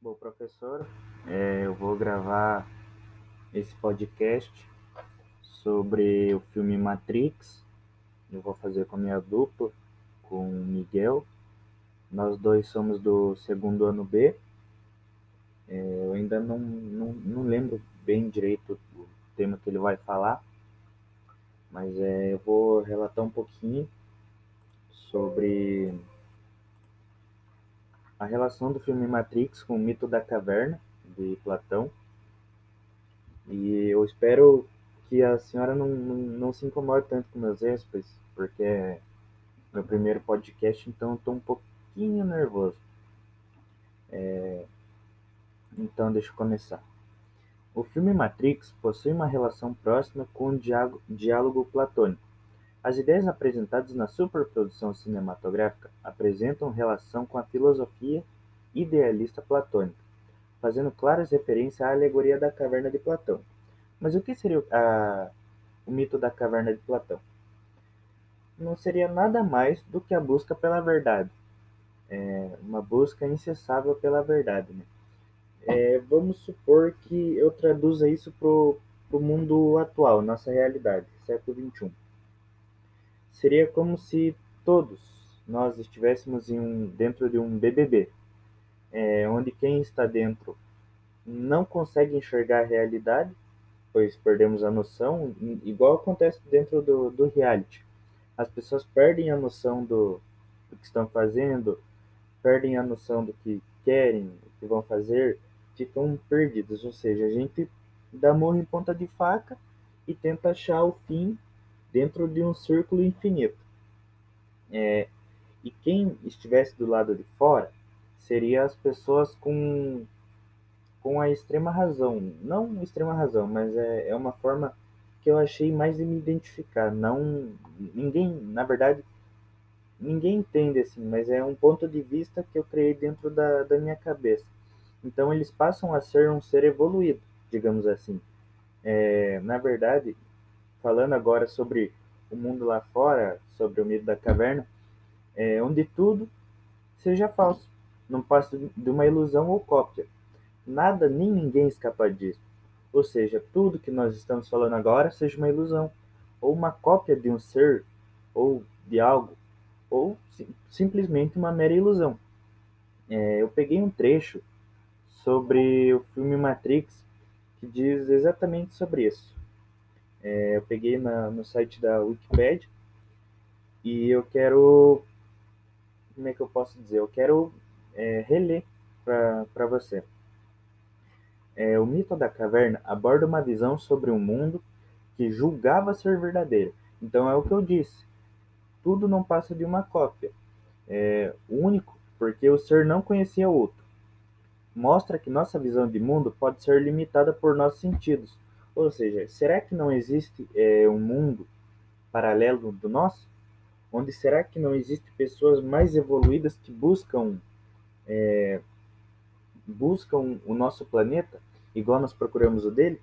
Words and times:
Bom, 0.00 0.14
professor, 0.14 0.86
é, 1.26 1.66
eu 1.66 1.74
vou 1.74 1.96
gravar 1.96 2.64
esse 3.52 3.74
podcast 3.74 4.48
sobre 5.42 6.32
o 6.32 6.38
filme 6.52 6.78
Matrix. 6.78 7.64
Eu 8.30 8.40
vou 8.40 8.54
fazer 8.54 8.86
com 8.86 8.94
a 8.94 8.98
minha 9.00 9.18
dupla, 9.18 9.72
com 10.22 10.48
o 10.48 10.64
Miguel. 10.64 11.26
Nós 12.12 12.38
dois 12.38 12.68
somos 12.68 13.00
do 13.00 13.34
segundo 13.34 13.86
ano 13.86 14.04
B. 14.04 14.36
É, 15.66 16.04
eu 16.04 16.12
ainda 16.12 16.38
não, 16.38 16.60
não, 16.60 17.12
não 17.14 17.42
lembro 17.42 17.82
bem 18.04 18.30
direito 18.30 18.78
o 18.94 19.04
tema 19.34 19.58
que 19.58 19.68
ele 19.68 19.78
vai 19.78 19.96
falar, 19.96 20.40
mas 21.72 21.98
é, 21.98 22.32
eu 22.32 22.38
vou 22.38 22.82
relatar 22.82 23.24
um 23.24 23.30
pouquinho 23.30 23.88
sobre 25.10 25.92
a 28.18 28.24
relação 28.24 28.72
do 28.72 28.80
filme 28.80 29.06
Matrix 29.06 29.62
com 29.62 29.76
o 29.76 29.78
mito 29.78 30.08
da 30.08 30.20
caverna 30.20 30.80
de 31.16 31.38
Platão. 31.44 31.90
E 33.46 33.88
eu 33.88 34.04
espero 34.04 34.68
que 35.08 35.22
a 35.22 35.38
senhora 35.38 35.74
não, 35.74 35.88
não, 35.88 36.16
não 36.16 36.52
se 36.52 36.66
incomode 36.66 37.06
tanto 37.08 37.28
com 37.32 37.38
meus 37.38 37.62
erros, 37.62 37.86
porque 38.34 38.62
é 38.62 39.00
meu 39.72 39.84
primeiro 39.84 40.20
podcast, 40.20 40.88
então 40.88 41.14
estou 41.14 41.34
um 41.34 41.40
pouquinho 41.40 42.24
nervoso. 42.24 42.76
É... 44.10 44.64
Então, 45.76 46.12
deixa 46.12 46.30
eu 46.30 46.34
começar. 46.34 46.82
O 47.74 47.84
filme 47.84 48.12
Matrix 48.12 48.72
possui 48.82 49.12
uma 49.12 49.26
relação 49.26 49.72
próxima 49.72 50.26
com 50.34 50.48
o 50.48 50.58
diálogo 51.08 51.64
platônico. 51.66 52.27
As 52.82 52.96
ideias 52.96 53.26
apresentadas 53.26 53.92
na 53.92 54.06
superprodução 54.06 54.94
cinematográfica 54.94 55.90
apresentam 56.02 56.70
relação 56.70 57.26
com 57.26 57.36
a 57.36 57.42
filosofia 57.42 58.22
idealista 58.74 59.42
platônica, 59.42 59.98
fazendo 60.60 60.90
claras 60.90 61.30
referências 61.30 61.80
à 61.80 61.90
alegoria 61.90 62.38
da 62.38 62.52
caverna 62.52 62.90
de 62.90 62.98
Platão. 62.98 63.40
Mas 64.00 64.14
o 64.14 64.20
que 64.20 64.34
seria 64.34 64.62
a, 64.70 65.30
o 65.84 65.90
mito 65.90 66.16
da 66.16 66.30
caverna 66.30 66.72
de 66.72 66.78
Platão? 66.78 67.20
Não 68.56 68.76
seria 68.76 69.08
nada 69.08 69.42
mais 69.42 69.82
do 69.84 70.00
que 70.00 70.14
a 70.14 70.20
busca 70.20 70.54
pela 70.54 70.80
verdade, 70.80 71.30
é, 72.08 72.50
uma 72.62 72.80
busca 72.80 73.26
incessável 73.26 73.94
pela 73.96 74.22
verdade. 74.22 74.72
Né? 74.72 74.84
É, 75.66 75.98
vamos 76.08 76.38
supor 76.38 76.92
que 76.92 77.36
eu 77.36 77.50
traduza 77.50 78.08
isso 78.08 78.32
para 78.32 78.48
o 78.48 79.20
mundo 79.20 79.78
atual, 79.78 80.22
nossa 80.22 80.52
realidade, 80.52 81.06
século 81.26 81.56
XXI. 81.70 81.92
Seria 83.38 83.68
como 83.68 83.96
se 83.96 84.34
todos 84.64 84.98
nós 85.46 85.78
estivéssemos 85.78 86.50
um, 86.50 86.88
dentro 86.88 87.30
de 87.30 87.38
um 87.38 87.56
BBB, 87.56 88.08
é, 88.90 89.28
onde 89.28 89.52
quem 89.52 89.80
está 89.80 90.06
dentro 90.06 90.56
não 91.24 91.64
consegue 91.64 92.16
enxergar 92.16 92.64
a 92.64 92.66
realidade, 92.66 93.30
pois 93.92 94.16
perdemos 94.16 94.64
a 94.64 94.72
noção, 94.72 95.36
igual 95.62 95.94
acontece 95.94 96.40
dentro 96.50 96.82
do, 96.82 97.10
do 97.10 97.28
reality. 97.28 97.84
As 98.36 98.48
pessoas 98.48 98.84
perdem 98.84 99.30
a 99.30 99.36
noção 99.36 99.84
do, 99.84 100.20
do 100.68 100.76
que 100.76 100.86
estão 100.86 101.06
fazendo, 101.06 101.80
perdem 102.42 102.76
a 102.76 102.82
noção 102.82 103.24
do 103.24 103.32
que 103.44 103.62
querem, 103.84 104.24
do 104.24 104.50
que 104.58 104.66
vão 104.66 104.82
fazer, 104.82 105.38
ficam 105.76 106.18
perdidos. 106.28 106.84
Ou 106.84 106.92
seja, 106.92 107.26
a 107.26 107.30
gente 107.30 107.70
dá 108.12 108.34
morro 108.34 108.56
em 108.56 108.64
ponta 108.64 108.92
de 108.92 109.06
faca 109.06 109.56
e 110.08 110.12
tenta 110.12 110.50
achar 110.50 110.82
o 110.82 110.98
fim 111.06 111.38
dentro 111.92 112.28
de 112.28 112.42
um 112.42 112.54
círculo 112.54 113.02
infinito. 113.02 113.58
É, 114.70 115.08
e 115.64 115.70
quem 115.70 116.16
estivesse 116.24 116.76
do 116.76 116.86
lado 116.86 117.14
de 117.14 117.24
fora 117.38 117.70
seria 118.18 118.64
as 118.64 118.74
pessoas 118.74 119.34
com, 119.36 120.04
com 121.02 121.20
a 121.20 121.30
extrema 121.30 121.70
razão. 121.70 122.20
Não 122.42 122.82
extrema 122.82 123.14
razão, 123.14 123.46
mas 123.46 123.74
é, 123.76 124.08
é 124.08 124.16
uma 124.16 124.32
forma 124.32 124.74
que 125.22 125.30
eu 125.30 125.38
achei 125.38 125.72
mais 125.72 125.96
de 125.96 126.04
me 126.04 126.18
identificar. 126.18 126.90
Não, 126.90 127.50
ninguém, 127.94 128.28
na 128.28 128.64
verdade, 128.64 129.04
ninguém 130.00 130.36
entende 130.36 130.80
assim, 130.80 131.04
mas 131.04 131.28
é 131.28 131.42
um 131.44 131.54
ponto 131.54 131.88
de 131.88 132.00
vista 132.02 132.44
que 132.52 132.58
eu 132.58 132.64
criei 132.64 132.94
dentro 132.94 133.30
da, 133.30 133.62
da 133.64 133.78
minha 133.78 133.96
cabeça. 133.96 134.46
Então 135.04 135.32
eles 135.32 135.50
passam 135.50 135.94
a 135.94 136.00
ser 136.00 136.30
um 136.30 136.40
ser 136.40 136.64
evoluído, 136.64 137.20
digamos 137.50 137.86
assim. 137.86 138.20
É, 138.84 139.40
na 139.40 139.58
verdade, 139.58 140.16
falando 140.82 141.12
agora 141.12 141.46
sobre 141.46 141.92
o 142.30 142.36
mundo 142.36 142.64
lá 142.64 142.80
fora, 142.80 143.40
sobre 143.56 143.80
o 143.80 143.84
mito 143.84 144.04
da 144.04 144.16
caverna, 144.16 144.66
é, 145.36 145.62
onde 145.62 145.84
tudo 145.84 146.28
seja 146.98 147.28
falso, 147.28 147.68
não 148.08 148.22
passa 148.22 148.58
de 148.76 148.90
uma 148.90 149.06
ilusão 149.06 149.48
ou 149.48 149.60
cópia. 149.60 150.06
Nada 150.66 151.08
nem 151.08 151.30
ninguém 151.30 151.68
escapa 151.68 152.10
disso. 152.10 152.40
Ou 152.92 153.04
seja, 153.04 153.42
tudo 153.52 153.78
que 153.78 153.90
nós 153.90 154.16
estamos 154.16 154.48
falando 154.48 154.74
agora 154.74 155.10
seja 155.10 155.36
uma 155.36 155.48
ilusão, 155.48 155.90
ou 156.40 156.52
uma 156.52 156.72
cópia 156.72 157.16
de 157.16 157.30
um 157.30 157.38
ser, 157.38 157.84
ou 158.34 158.62
de 158.86 158.98
algo, 159.00 159.36
ou 159.90 160.16
sim, 160.30 160.48
simplesmente 160.70 161.38
uma 161.38 161.52
mera 161.52 161.72
ilusão. 161.72 162.18
É, 163.08 163.42
eu 163.42 163.48
peguei 163.48 163.80
um 163.80 163.90
trecho 163.90 164.42
sobre 165.08 165.94
o 165.94 166.00
filme 166.14 166.36
Matrix 166.36 167.04
que 167.60 167.66
diz 167.66 168.08
exatamente 168.08 168.74
sobre 168.74 169.06
isso. 169.06 169.37
É, 170.22 170.56
eu 170.56 170.62
peguei 170.62 170.98
na, 170.98 171.30
no 171.30 171.44
site 171.44 171.80
da 171.80 172.00
Wikipedia 172.00 172.68
e 173.84 174.10
eu 174.10 174.22
quero. 174.22 175.02
Como 176.14 176.26
é 176.28 176.34
que 176.34 176.40
eu 176.40 176.48
posso 176.48 176.76
dizer? 176.78 176.98
Eu 176.98 177.08
quero 177.08 177.52
é, 177.94 178.24
reler 178.26 178.64
para 179.04 179.66
você. 179.66 180.02
É, 181.54 181.78
o 181.78 181.86
mito 181.86 182.14
da 182.14 182.28
caverna 182.28 182.80
aborda 182.84 183.26
uma 183.26 183.40
visão 183.40 183.78
sobre 183.78 184.10
um 184.10 184.18
mundo 184.18 184.62
que 185.16 185.30
julgava 185.30 185.94
ser 185.94 186.18
verdadeiro. 186.20 186.74
Então 187.02 187.28
é 187.28 187.34
o 187.34 187.42
que 187.42 187.52
eu 187.52 187.62
disse. 187.62 188.04
Tudo 188.82 189.08
não 189.08 189.22
passa 189.22 189.54
de 189.54 189.64
uma 189.64 189.82
cópia. 189.82 190.30
É 190.88 191.34
único 191.48 191.98
porque 192.18 192.48
o 192.50 192.58
ser 192.58 192.84
não 192.84 193.00
conhecia 193.00 193.48
o 193.48 193.54
outro. 193.54 193.84
Mostra 194.74 195.18
que 195.18 195.30
nossa 195.30 195.58
visão 195.58 195.88
de 195.88 195.98
mundo 195.98 196.34
pode 196.38 196.62
ser 196.62 196.82
limitada 196.82 197.32
por 197.32 197.54
nossos 197.54 197.80
sentidos, 197.80 198.38
ou 198.84 198.92
seja, 198.92 199.26
será 199.28 199.60
que 199.60 199.74
não 199.74 199.90
existe 199.90 200.48
é, 200.54 200.88
um 200.88 201.00
mundo 201.00 201.48
paralelo 202.12 202.70
do 202.70 202.88
nosso? 202.88 203.28
Onde 203.92 204.12
será 204.12 204.44
que 204.44 204.58
não 204.58 204.72
existem 204.72 205.12
pessoas 205.16 205.60
mais 205.60 205.96
evoluídas 205.96 206.56
que 206.62 206.70
buscam 206.70 207.40
é, 208.06 208.60
buscam 209.66 210.38
o 210.46 210.54
nosso 210.54 210.84
planeta 210.84 211.40
igual 211.74 212.00
nós 212.00 212.12
procuramos 212.12 212.64
o 212.64 212.70
dele? 212.70 213.00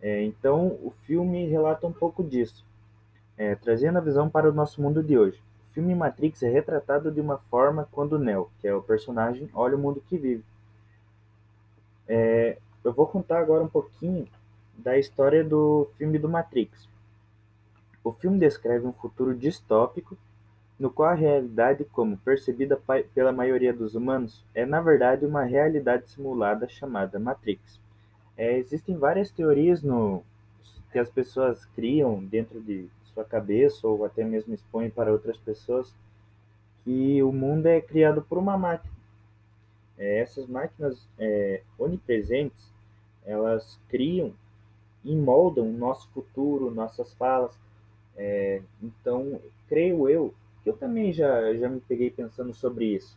É, 0.00 0.22
então, 0.22 0.68
o 0.82 0.90
filme 1.04 1.46
relata 1.46 1.86
um 1.86 1.92
pouco 1.92 2.22
disso, 2.24 2.64
trazendo 3.62 3.98
a 3.98 4.02
visão 4.02 4.28
para 4.28 4.48
o 4.48 4.52
nosso 4.52 4.80
mundo 4.80 5.02
de 5.02 5.16
hoje. 5.18 5.42
O 5.70 5.74
filme 5.74 5.94
Matrix 5.94 6.42
é 6.42 6.48
retratado 6.48 7.10
de 7.10 7.20
uma 7.20 7.38
forma 7.50 7.88
quando 7.90 8.18
Neo, 8.18 8.50
que 8.60 8.68
é 8.68 8.74
o 8.74 8.82
personagem, 8.82 9.48
olha 9.54 9.76
o 9.76 9.78
mundo 9.78 10.02
que 10.06 10.18
vive. 10.18 10.44
Eu 12.84 12.92
vou 12.92 13.06
contar 13.06 13.38
agora 13.40 13.64
um 13.64 13.68
pouquinho 13.68 14.28
da 14.76 14.98
história 14.98 15.44
do 15.44 15.90
filme 15.96 16.18
do 16.18 16.28
Matrix. 16.28 16.88
O 18.02 18.12
filme 18.12 18.38
descreve 18.38 18.86
um 18.86 18.92
futuro 18.92 19.34
distópico 19.34 20.16
no 20.78 20.90
qual 20.90 21.10
a 21.10 21.14
realidade, 21.14 21.84
como 21.84 22.18
percebida 22.18 22.78
pela 23.14 23.32
maioria 23.32 23.72
dos 23.72 23.94
humanos, 23.94 24.44
é 24.54 24.66
na 24.66 24.80
verdade 24.80 25.24
uma 25.24 25.44
realidade 25.44 26.10
simulada 26.10 26.68
chamada 26.68 27.18
Matrix. 27.18 27.80
É, 28.36 28.58
existem 28.58 28.96
várias 28.96 29.30
teorias 29.30 29.82
no, 29.82 30.22
que 30.92 30.98
as 30.98 31.08
pessoas 31.08 31.64
criam 31.66 32.24
dentro 32.24 32.60
de 32.60 32.88
sua 33.14 33.24
cabeça 33.24 33.86
ou 33.86 34.04
até 34.04 34.24
mesmo 34.24 34.52
expõem 34.52 34.90
para 34.90 35.12
outras 35.12 35.36
pessoas 35.38 35.94
que 36.82 37.22
o 37.22 37.32
mundo 37.32 37.66
é 37.66 37.80
criado 37.80 38.22
por 38.22 38.36
uma 38.36 38.58
máquina. 38.58 38.92
É, 39.96 40.18
essas 40.18 40.46
máquinas 40.48 41.08
é, 41.18 41.62
onipresentes, 41.78 42.68
elas 43.24 43.80
criam 43.88 44.34
e 45.04 45.14
moldam 45.14 45.68
o 45.68 45.72
nosso 45.72 46.08
futuro, 46.10 46.70
nossas 46.70 47.12
falas. 47.14 47.52
É, 48.16 48.62
então, 48.82 49.40
creio 49.68 50.08
eu 50.08 50.34
que 50.62 50.70
eu 50.70 50.76
também 50.76 51.12
já, 51.12 51.54
já 51.54 51.68
me 51.68 51.80
peguei 51.80 52.10
pensando 52.10 52.54
sobre 52.54 52.86
isso. 52.86 53.16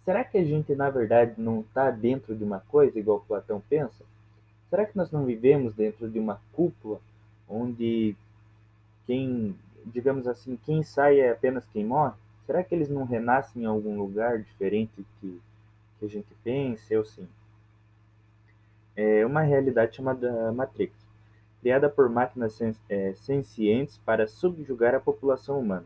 Será 0.00 0.24
que 0.24 0.38
a 0.38 0.44
gente, 0.44 0.74
na 0.74 0.88
verdade, 0.88 1.34
não 1.36 1.60
está 1.60 1.90
dentro 1.90 2.34
de 2.34 2.42
uma 2.42 2.60
coisa 2.60 2.98
igual 2.98 3.20
Platão 3.20 3.62
pensa? 3.68 4.04
Será 4.70 4.86
que 4.86 4.96
nós 4.96 5.10
não 5.12 5.24
vivemos 5.24 5.74
dentro 5.74 6.08
de 6.08 6.18
uma 6.18 6.40
cúpula 6.52 7.00
onde 7.48 8.16
quem, 9.06 9.54
digamos 9.84 10.26
assim, 10.26 10.58
quem 10.64 10.82
sai 10.82 11.20
é 11.20 11.30
apenas 11.30 11.66
quem 11.66 11.84
morre? 11.84 12.14
Será 12.46 12.62
que 12.62 12.74
eles 12.74 12.88
não 12.88 13.04
renascem 13.04 13.62
em 13.62 13.66
algum 13.66 13.98
lugar 13.98 14.38
diferente 14.40 15.04
que, 15.20 15.40
que 15.98 16.06
a 16.06 16.08
gente 16.08 16.34
pense? 16.42 16.96
ou 16.96 17.04
sim. 17.04 17.28
É 18.96 19.26
uma 19.26 19.42
realidade 19.42 19.96
chamada 19.96 20.50
Matrix 20.52 21.05
criada 21.66 21.90
por 21.90 22.08
máquinas 22.08 22.60
é, 22.88 23.12
sencientes 23.16 23.98
para 23.98 24.28
subjugar 24.28 24.94
a 24.94 25.00
população 25.00 25.58
humana, 25.58 25.84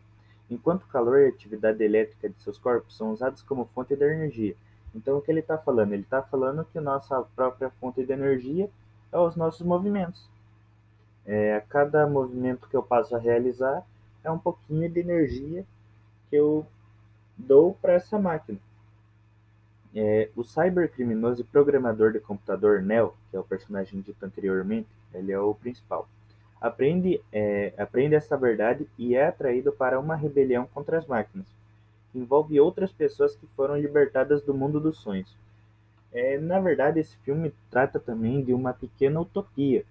enquanto 0.50 0.82
o 0.82 0.88
calor 0.88 1.20
e 1.20 1.24
a 1.24 1.28
atividade 1.30 1.82
elétrica 1.82 2.28
de 2.28 2.38
seus 2.42 2.58
corpos 2.58 2.94
são 2.94 3.12
usados 3.12 3.42
como 3.42 3.64
fonte 3.74 3.96
de 3.96 4.04
energia. 4.04 4.54
Então, 4.94 5.16
o 5.16 5.22
que 5.22 5.30
ele 5.30 5.40
está 5.40 5.56
falando? 5.56 5.94
Ele 5.94 6.02
está 6.02 6.20
falando 6.20 6.66
que 6.70 6.78
nossa 6.80 7.22
própria 7.34 7.70
fonte 7.80 8.04
de 8.04 8.12
energia 8.12 8.68
é 9.10 9.16
os 9.16 9.36
nossos 9.36 9.66
movimentos. 9.66 10.28
É, 11.24 11.64
cada 11.70 12.06
movimento 12.06 12.68
que 12.68 12.76
eu 12.76 12.82
passo 12.82 13.16
a 13.16 13.18
realizar 13.18 13.82
é 14.22 14.30
um 14.30 14.38
pouquinho 14.38 14.86
de 14.86 15.00
energia 15.00 15.64
que 16.28 16.36
eu 16.36 16.66
dou 17.38 17.72
para 17.80 17.94
essa 17.94 18.18
máquina. 18.18 18.58
É, 19.94 20.28
o 20.36 20.44
cybercriminoso 20.44 21.40
e 21.40 21.44
programador 21.44 22.12
de 22.12 22.20
computador 22.20 22.80
Neo, 22.80 23.14
que 23.30 23.36
é 23.36 23.40
o 23.40 23.44
personagem 23.44 24.00
dito 24.00 24.24
anteriormente, 24.24 24.88
ele 25.12 25.32
é 25.32 25.38
o 25.38 25.54
principal, 25.54 26.08
aprende, 26.60 27.20
é, 27.32 27.72
aprende 27.76 28.14
essa 28.14 28.36
verdade 28.36 28.86
e 28.98 29.16
é 29.16 29.26
atraído 29.26 29.72
para 29.72 29.98
uma 29.98 30.14
rebelião 30.14 30.68
contra 30.72 30.98
as 30.98 31.06
máquinas. 31.06 31.46
Envolve 32.14 32.60
outras 32.60 32.92
pessoas 32.92 33.34
que 33.34 33.46
foram 33.56 33.76
libertadas 33.76 34.42
do 34.42 34.54
mundo 34.54 34.78
dos 34.80 34.98
sonhos. 34.98 35.34
É, 36.12 36.38
na 36.38 36.60
verdade, 36.60 37.00
esse 37.00 37.16
filme 37.18 37.52
trata 37.70 37.98
também 37.98 38.42
de 38.42 38.52
uma 38.52 38.72
pequena 38.72 39.20
utopia. 39.20 39.84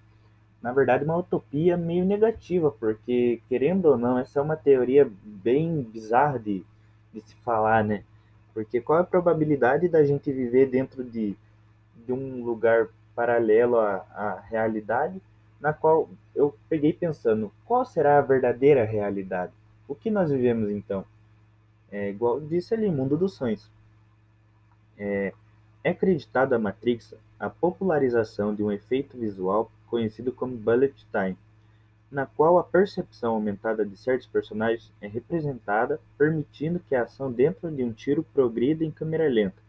Na 0.62 0.74
verdade, 0.74 1.06
uma 1.06 1.16
utopia 1.16 1.78
meio 1.78 2.04
negativa, 2.04 2.70
porque, 2.72 3.42
querendo 3.48 3.86
ou 3.86 3.98
não, 3.98 4.20
essa 4.20 4.40
é 4.40 4.42
uma 4.42 4.58
teoria 4.58 5.10
bem 5.24 5.82
bizarra 5.82 6.38
de, 6.38 6.66
de 7.14 7.22
se 7.22 7.34
falar, 7.38 7.84
né? 7.84 8.04
Porque 8.60 8.82
qual 8.82 9.00
a 9.00 9.06
probabilidade 9.06 9.88
da 9.88 10.04
gente 10.04 10.34
viver 10.34 10.70
dentro 10.70 11.02
de, 11.02 11.34
de 12.06 12.12
um 12.12 12.44
lugar 12.44 12.90
paralelo 13.16 13.78
à, 13.78 14.06
à 14.14 14.44
realidade, 14.50 15.22
na 15.62 15.72
qual 15.72 16.10
eu 16.36 16.54
peguei 16.68 16.92
pensando, 16.92 17.54
qual 17.66 17.86
será 17.86 18.18
a 18.18 18.22
verdadeira 18.22 18.84
realidade? 18.84 19.54
O 19.88 19.96
que 19.96 20.12
nós 20.12 20.30
vivemos 20.30 20.70
então? 20.70 21.06
É 21.90 22.10
igual 22.10 22.42
disse 22.42 22.74
ali, 22.74 22.92
mundo 22.92 23.16
dos 23.16 23.34
sonhos. 23.34 23.72
É, 24.98 25.34
é 25.82 25.92
acreditado 25.92 26.52
a 26.52 26.60
Matrix 26.60 27.14
a 27.40 27.50
popularização 27.50 28.54
de 28.54 28.62
um 28.62 28.74
efeito 28.74 29.18
visual 29.18 29.72
conhecido 29.88 30.34
como 30.34 30.58
bullet 30.58 30.94
time, 31.14 31.38
na 32.12 32.26
qual 32.26 32.58
a 32.58 32.64
percepção 32.64 33.36
aumentada 33.36 33.86
de 33.86 33.96
certos 33.96 34.28
personagens 34.28 34.92
é 35.00 35.08
representada, 35.08 36.00
permitindo 36.18 36.80
que 36.80 36.96
a 36.96 37.04
ação 37.04 37.32
dentro 37.32 37.70
de 37.72 37.84
um 37.84 37.94
tiro 37.94 38.24
progrida 38.34 38.84
em 38.84 38.92
câmera 38.92 39.30
lenta, 39.30 39.62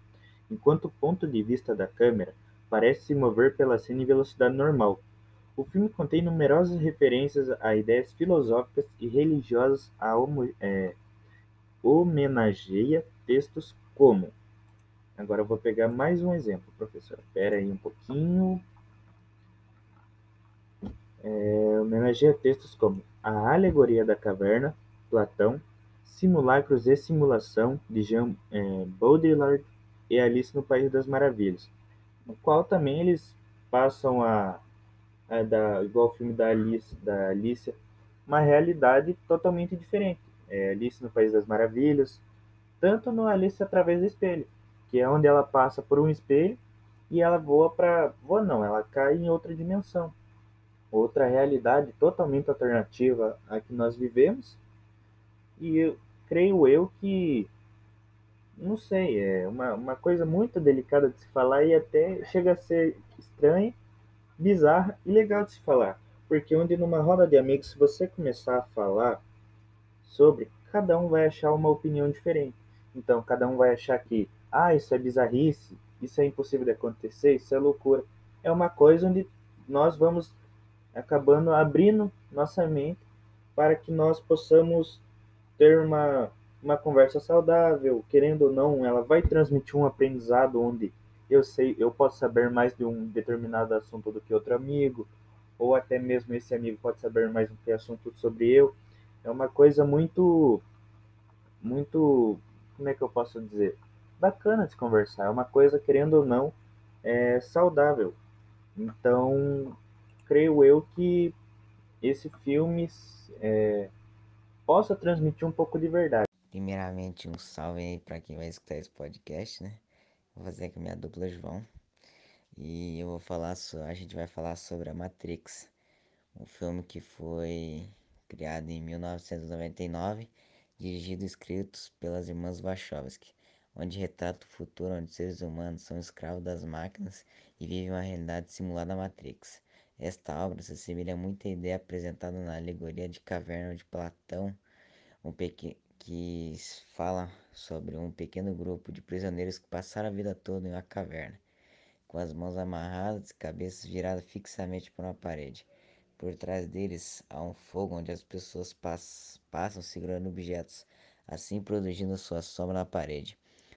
enquanto 0.50 0.86
o 0.86 0.90
ponto 1.00 1.26
de 1.26 1.42
vista 1.42 1.74
da 1.74 1.86
câmera 1.86 2.34
parece 2.68 3.06
se 3.06 3.14
mover 3.14 3.56
pela 3.56 3.78
cena 3.78 4.02
em 4.02 4.06
velocidade 4.06 4.54
normal. 4.54 5.00
O 5.56 5.64
filme 5.64 5.88
contém 5.88 6.22
numerosas 6.22 6.80
referências 6.80 7.50
a 7.60 7.76
ideias 7.76 8.12
filosóficas 8.12 8.88
e 8.98 9.08
religiosas 9.08 9.90
a 9.98 10.14
é, 10.60 10.94
homenageia 11.82 13.04
textos 13.26 13.74
como. 13.94 14.32
Agora 15.18 15.42
eu 15.42 15.46
vou 15.46 15.58
pegar 15.58 15.88
mais 15.88 16.22
um 16.22 16.32
exemplo, 16.32 16.72
professor. 16.78 17.18
Espera 17.18 17.56
aí 17.56 17.70
um 17.70 17.76
pouquinho. 17.76 18.62
É, 21.22 21.78
homenageia 21.80 22.32
textos 22.32 22.74
como 22.74 23.02
A 23.22 23.52
Alegoria 23.52 24.04
da 24.04 24.16
Caverna, 24.16 24.74
Platão, 25.10 25.60
Simulacros 26.02 26.86
e 26.86 26.96
Simulação, 26.96 27.78
de 27.88 28.02
Jean 28.02 28.34
é, 28.50 28.84
Baudrillard 28.86 29.62
e 30.08 30.18
Alice 30.18 30.54
no 30.54 30.62
País 30.62 30.90
das 30.90 31.06
Maravilhas, 31.06 31.68
no 32.26 32.34
qual 32.36 32.64
também 32.64 33.00
eles 33.00 33.36
passam 33.70 34.22
a, 34.22 34.58
a 35.28 35.42
da, 35.42 35.84
igual 35.84 36.08
o 36.08 36.14
filme 36.14 36.32
da 36.32 36.48
Alice, 36.48 36.96
da 36.96 37.28
Alicia, 37.28 37.74
uma 38.26 38.40
realidade 38.40 39.16
totalmente 39.28 39.76
diferente. 39.76 40.20
É, 40.48 40.70
Alice 40.70 41.02
no 41.02 41.10
País 41.10 41.32
das 41.32 41.46
Maravilhas, 41.46 42.20
tanto 42.80 43.12
no 43.12 43.26
Alice 43.26 43.62
através 43.62 44.00
do 44.00 44.06
espelho, 44.06 44.46
que 44.88 44.98
é 44.98 45.08
onde 45.08 45.26
ela 45.26 45.42
passa 45.42 45.82
por 45.82 45.98
um 45.98 46.08
espelho 46.08 46.58
e 47.10 47.20
ela 47.20 47.36
voa 47.36 47.70
para, 47.70 48.12
voa 48.22 48.42
não, 48.42 48.64
ela 48.64 48.82
cai 48.82 49.16
em 49.16 49.28
outra 49.28 49.54
dimensão 49.54 50.12
outra 50.90 51.26
realidade 51.26 51.92
totalmente 51.98 52.48
alternativa 52.48 53.38
à 53.48 53.60
que 53.60 53.72
nós 53.72 53.96
vivemos. 53.96 54.56
E 55.60 55.76
eu, 55.76 55.96
creio 56.28 56.66
eu 56.66 56.90
que, 57.00 57.48
não 58.56 58.76
sei, 58.76 59.20
é 59.20 59.48
uma, 59.48 59.74
uma 59.74 59.96
coisa 59.96 60.24
muito 60.24 60.58
delicada 60.60 61.10
de 61.10 61.18
se 61.18 61.26
falar 61.28 61.64
e 61.64 61.74
até 61.74 62.24
chega 62.24 62.52
a 62.52 62.56
ser 62.56 62.96
estranha, 63.18 63.74
bizarra 64.38 64.98
e 65.04 65.12
legal 65.12 65.44
de 65.44 65.52
se 65.52 65.60
falar. 65.60 66.00
Porque 66.28 66.56
onde 66.56 66.76
numa 66.76 67.00
roda 67.00 67.26
de 67.26 67.36
amigos, 67.36 67.70
se 67.70 67.78
você 67.78 68.06
começar 68.06 68.58
a 68.58 68.62
falar 68.62 69.20
sobre, 70.04 70.48
cada 70.72 70.98
um 70.98 71.08
vai 71.08 71.26
achar 71.26 71.52
uma 71.52 71.68
opinião 71.68 72.10
diferente. 72.10 72.56
Então, 72.94 73.22
cada 73.22 73.46
um 73.46 73.56
vai 73.56 73.74
achar 73.74 73.98
que, 73.98 74.28
ah, 74.50 74.74
isso 74.74 74.94
é 74.94 74.98
bizarrice, 74.98 75.76
isso 76.00 76.20
é 76.20 76.24
impossível 76.24 76.64
de 76.64 76.72
acontecer, 76.72 77.34
isso 77.34 77.54
é 77.54 77.58
loucura. 77.58 78.04
É 78.42 78.50
uma 78.50 78.68
coisa 78.68 79.08
onde 79.08 79.26
nós 79.68 79.96
vamos 79.96 80.32
acabando 80.94 81.52
abrindo 81.52 82.10
nossa 82.30 82.66
mente 82.66 83.00
para 83.54 83.74
que 83.74 83.90
nós 83.92 84.20
possamos 84.20 85.00
ter 85.58 85.78
uma, 85.80 86.30
uma 86.62 86.76
conversa 86.76 87.20
saudável, 87.20 88.04
querendo 88.08 88.42
ou 88.42 88.52
não, 88.52 88.84
ela 88.84 89.02
vai 89.02 89.22
transmitir 89.22 89.76
um 89.76 89.84
aprendizado 89.84 90.60
onde 90.60 90.92
eu 91.28 91.44
sei, 91.44 91.76
eu 91.78 91.90
posso 91.90 92.18
saber 92.18 92.50
mais 92.50 92.74
de 92.76 92.84
um 92.84 93.06
determinado 93.06 93.74
assunto 93.74 94.10
do 94.10 94.20
que 94.20 94.34
outro 94.34 94.54
amigo, 94.54 95.06
ou 95.58 95.74
até 95.74 95.98
mesmo 95.98 96.34
esse 96.34 96.54
amigo 96.54 96.78
pode 96.80 96.98
saber 97.00 97.28
mais 97.30 97.48
do 97.48 97.56
que 97.64 97.70
assunto 97.70 98.12
sobre 98.14 98.50
eu. 98.50 98.74
É 99.22 99.30
uma 99.30 99.48
coisa 99.48 99.84
muito 99.84 100.60
muito, 101.62 102.38
como 102.76 102.88
é 102.88 102.94
que 102.94 103.02
eu 103.02 103.08
posso 103.08 103.40
dizer? 103.40 103.76
Bacana 104.18 104.66
de 104.66 104.74
conversar, 104.76 105.26
é 105.26 105.30
uma 105.30 105.44
coisa 105.44 105.78
querendo 105.78 106.14
ou 106.14 106.24
não 106.24 106.52
é 107.02 107.40
saudável. 107.40 108.14
Então, 108.76 109.76
creio 110.30 110.62
eu 110.64 110.82
que 110.94 111.34
esse 112.00 112.30
filme 112.44 112.88
é, 113.40 113.90
possa 114.64 114.94
transmitir 114.94 115.44
um 115.44 115.50
pouco 115.50 115.76
de 115.76 115.88
verdade. 115.88 116.28
Primeiramente, 116.52 117.28
um 117.28 117.36
salve 117.36 117.80
aí 117.80 117.98
para 117.98 118.20
quem 118.20 118.36
vai 118.36 118.46
escutar 118.46 118.76
esse 118.76 118.90
podcast, 118.90 119.60
né? 119.60 119.76
Vou 120.36 120.44
fazer 120.44 120.66
aqui 120.66 120.78
minha 120.78 120.94
dupla 120.94 121.28
João. 121.28 121.66
E 122.56 123.00
eu 123.00 123.08
vou 123.08 123.18
falar, 123.18 123.56
so, 123.56 123.78
a 123.82 123.92
gente 123.92 124.14
vai 124.14 124.28
falar 124.28 124.54
sobre 124.54 124.88
a 124.88 124.94
Matrix, 124.94 125.68
um 126.38 126.46
filme 126.46 126.84
que 126.84 127.00
foi 127.00 127.88
criado 128.28 128.70
em 128.70 128.80
1999, 128.80 130.28
dirigido 130.78 131.24
e 131.24 131.26
escrito 131.26 131.92
pelas 131.98 132.28
irmãs 132.28 132.60
Wachowski, 132.60 133.34
onde 133.74 133.98
retrata 133.98 134.46
o 134.46 134.48
futuro 134.48 134.94
onde 134.94 135.12
seres 135.12 135.40
humanos 135.40 135.82
são 135.82 135.98
escravos 135.98 136.44
das 136.44 136.62
máquinas 136.62 137.26
e 137.58 137.66
vivem 137.66 137.90
uma 137.90 138.00
realidade 138.00 138.52
simulada 138.52 138.94
Matrix. 138.94 139.60
Esta 140.02 140.46
obra 140.46 140.62
se 140.62 140.72
assemelha 140.72 141.14
muito 141.14 141.46
à 141.46 141.50
ideia 141.50 141.76
apresentada 141.76 142.38
na 142.42 142.56
alegoria 142.56 143.06
de 143.06 143.20
Caverna 143.20 143.76
de 143.76 143.84
Platão, 143.84 144.56
um 145.22 145.30
que 145.98 146.54
fala 146.94 147.30
sobre 147.52 147.98
um 147.98 148.10
pequeno 148.10 148.54
grupo 148.54 148.90
de 148.90 149.02
prisioneiros 149.02 149.58
que 149.58 149.68
passaram 149.68 150.08
a 150.08 150.12
vida 150.12 150.34
toda 150.34 150.66
em 150.66 150.70
uma 150.70 150.80
caverna, 150.80 151.38
com 152.08 152.16
as 152.16 152.32
mãos 152.32 152.56
amarradas 152.56 153.28
e 153.28 153.34
cabeças 153.34 153.84
viradas 153.84 154.24
fixamente 154.24 154.90
para 154.90 155.08
uma 155.08 155.14
parede. 155.14 155.66
Por 156.16 156.34
trás 156.34 156.66
deles 156.66 157.22
há 157.28 157.42
um 157.42 157.52
fogo 157.52 157.96
onde 157.96 158.10
as 158.10 158.22
pessoas 158.22 158.72
pass 158.72 159.38
passam 159.50 159.82
segurando 159.82 160.30
objetos, 160.30 160.86
assim 161.28 161.62
produzindo 161.62 162.16
sua 162.16 162.40
sombra 162.40 162.72
na 162.72 162.86
parede. 162.86 163.36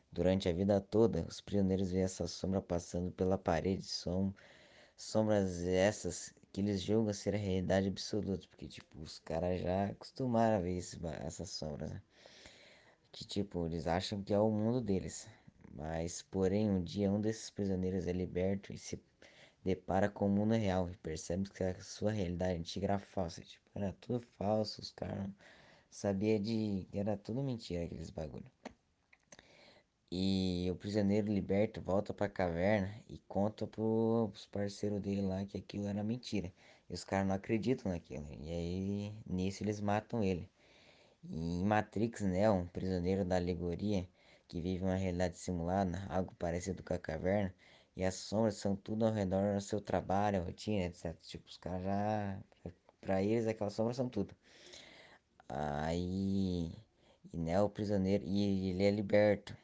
Durante 0.09 0.47
a 0.47 0.53
vida 0.53 0.79
toda, 0.79 1.25
os 1.27 1.41
prisioneiros 1.41 1.91
veem 1.91 2.05
essa 2.05 2.27
sombra 2.27 2.61
passando 2.61 3.11
pela 3.11 3.37
parede, 3.37 3.83
som 3.83 4.33
sombras 4.95 5.63
essas 5.63 6.33
que 6.51 6.61
eles 6.61 6.81
julgam 6.81 7.13
ser 7.13 7.35
a 7.35 7.37
realidade 7.37 7.87
absoluta, 7.87 8.47
porque 8.47 8.67
tipo, 8.67 9.01
os 9.01 9.19
caras 9.19 9.61
já 9.61 9.85
acostumaram 9.85 10.57
a 10.57 10.59
ver 10.59 10.77
esse, 10.77 10.99
essas 11.25 11.49
sombras, 11.49 11.89
né? 11.91 12.01
Que 13.11 13.25
tipo, 13.25 13.65
eles 13.65 13.87
acham 13.87 14.21
que 14.21 14.33
é 14.33 14.39
o 14.39 14.51
mundo 14.51 14.81
deles. 14.81 15.27
Mas, 15.75 16.21
porém, 16.21 16.69
um 16.69 16.83
dia 16.83 17.11
um 17.11 17.19
desses 17.21 17.49
prisioneiros 17.49 18.07
é 18.07 18.13
liberto 18.13 18.71
e 18.73 18.77
se 18.77 19.01
depara 19.63 20.09
com 20.09 20.27
o 20.27 20.29
mundo 20.29 20.53
real 20.53 20.89
e 20.89 20.97
percebe 20.97 21.49
que 21.49 21.63
a 21.63 21.79
sua 21.81 22.11
realidade 22.11 22.59
antiga 22.59 22.85
era 22.87 22.99
falsa. 22.99 23.41
Tipo, 23.41 23.65
era 23.75 23.93
tudo 24.01 24.21
falso, 24.37 24.81
os 24.81 24.91
caras 24.91 25.29
sabia 25.89 26.39
de. 26.39 26.87
Era 26.93 27.17
tudo 27.17 27.41
mentira 27.43 27.85
aqueles 27.85 28.09
bagulho. 28.09 28.45
E 30.15 30.69
o 30.69 30.75
prisioneiro 30.75 31.33
liberto 31.33 31.81
volta 31.81 32.13
pra 32.13 32.29
caverna 32.29 32.93
e 33.09 33.17
conta 33.27 33.65
pros 33.65 34.45
parceiros 34.45 35.01
dele 35.01 35.23
lá 35.23 35.43
que 35.43 35.57
aquilo 35.57 35.87
era 35.87 36.03
mentira. 36.03 36.53
E 36.87 36.93
os 36.93 37.03
caras 37.03 37.27
não 37.27 37.33
acreditam 37.33 37.91
naquilo. 37.91 38.27
E 38.39 38.51
aí, 38.51 39.13
nisso, 39.25 39.63
eles 39.63 39.79
matam 39.79 40.23
ele. 40.23 40.47
E 41.23 41.35
em 41.61 41.65
Matrix, 41.65 42.21
né, 42.21 42.47
um 42.47 42.67
prisioneiro 42.67 43.25
da 43.25 43.37
alegoria 43.37 44.07
que 44.47 44.61
vive 44.61 44.83
uma 44.83 44.95
realidade 44.95 45.39
simulada, 45.39 46.05
algo 46.09 46.35
parecido 46.35 46.83
com 46.83 46.93
a 46.93 46.99
caverna, 46.99 47.51
e 47.95 48.03
as 48.03 48.13
sombras 48.15 48.55
são 48.57 48.75
tudo 48.75 49.05
ao 49.07 49.13
redor 49.13 49.55
do 49.55 49.61
seu 49.61 49.81
trabalho, 49.81 50.43
rotina, 50.43 50.85
etc. 50.85 51.15
Tipo, 51.23 51.47
os 51.47 51.57
caras 51.57 51.83
já. 51.83 52.39
Pra 53.01 53.23
eles, 53.23 53.47
aquelas 53.47 53.73
sombras 53.73 53.97
são 53.97 54.07
tudo. 54.09 54.35
Aí. 55.49 56.71
E 57.33 57.37
né, 57.37 57.59
o 57.61 57.69
prisioneiro. 57.69 58.23
E 58.27 58.69
ele 58.69 58.83
é 58.83 58.91
liberto 58.91 59.57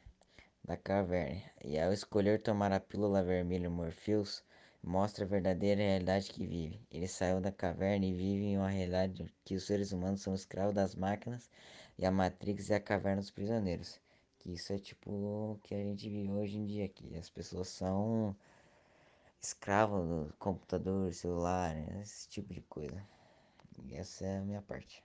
da 0.70 0.76
caverna. 0.76 1.42
E 1.64 1.80
ao 1.80 1.92
escolher 1.92 2.40
tomar 2.40 2.72
a 2.72 2.78
pílula 2.78 3.24
vermelha 3.24 3.68
Morpheus, 3.68 4.44
mostra 4.80 5.24
a 5.24 5.28
verdadeira 5.28 5.80
realidade 5.80 6.30
que 6.30 6.46
vive. 6.46 6.80
Ele 6.92 7.08
saiu 7.08 7.40
da 7.40 7.50
caverna 7.50 8.06
e 8.06 8.14
vive 8.14 8.44
em 8.44 8.56
uma 8.56 8.68
realidade 8.68 9.26
que 9.44 9.56
os 9.56 9.64
seres 9.64 9.90
humanos 9.90 10.22
são 10.22 10.32
escravos 10.32 10.72
das 10.72 10.94
máquinas 10.94 11.50
e 11.98 12.06
a 12.06 12.12
Matrix 12.12 12.70
é 12.70 12.76
a 12.76 12.80
caverna 12.80 13.20
dos 13.20 13.32
prisioneiros. 13.32 14.00
Que 14.38 14.52
isso 14.52 14.72
é 14.72 14.78
tipo 14.78 15.10
o 15.10 15.58
que 15.64 15.74
a 15.74 15.82
gente 15.82 16.08
vive 16.08 16.30
hoje 16.30 16.56
em 16.56 16.64
dia, 16.64 16.88
que 16.88 17.16
as 17.16 17.28
pessoas 17.28 17.66
são 17.66 18.36
escravos 19.42 20.06
do 20.06 20.32
computador, 20.38 21.12
celular, 21.12 21.76
esse 22.00 22.28
tipo 22.28 22.54
de 22.54 22.60
coisa. 22.62 23.04
E 23.86 23.96
essa 23.96 24.24
é 24.24 24.38
a 24.38 24.42
minha 24.42 24.62
parte. 24.62 25.02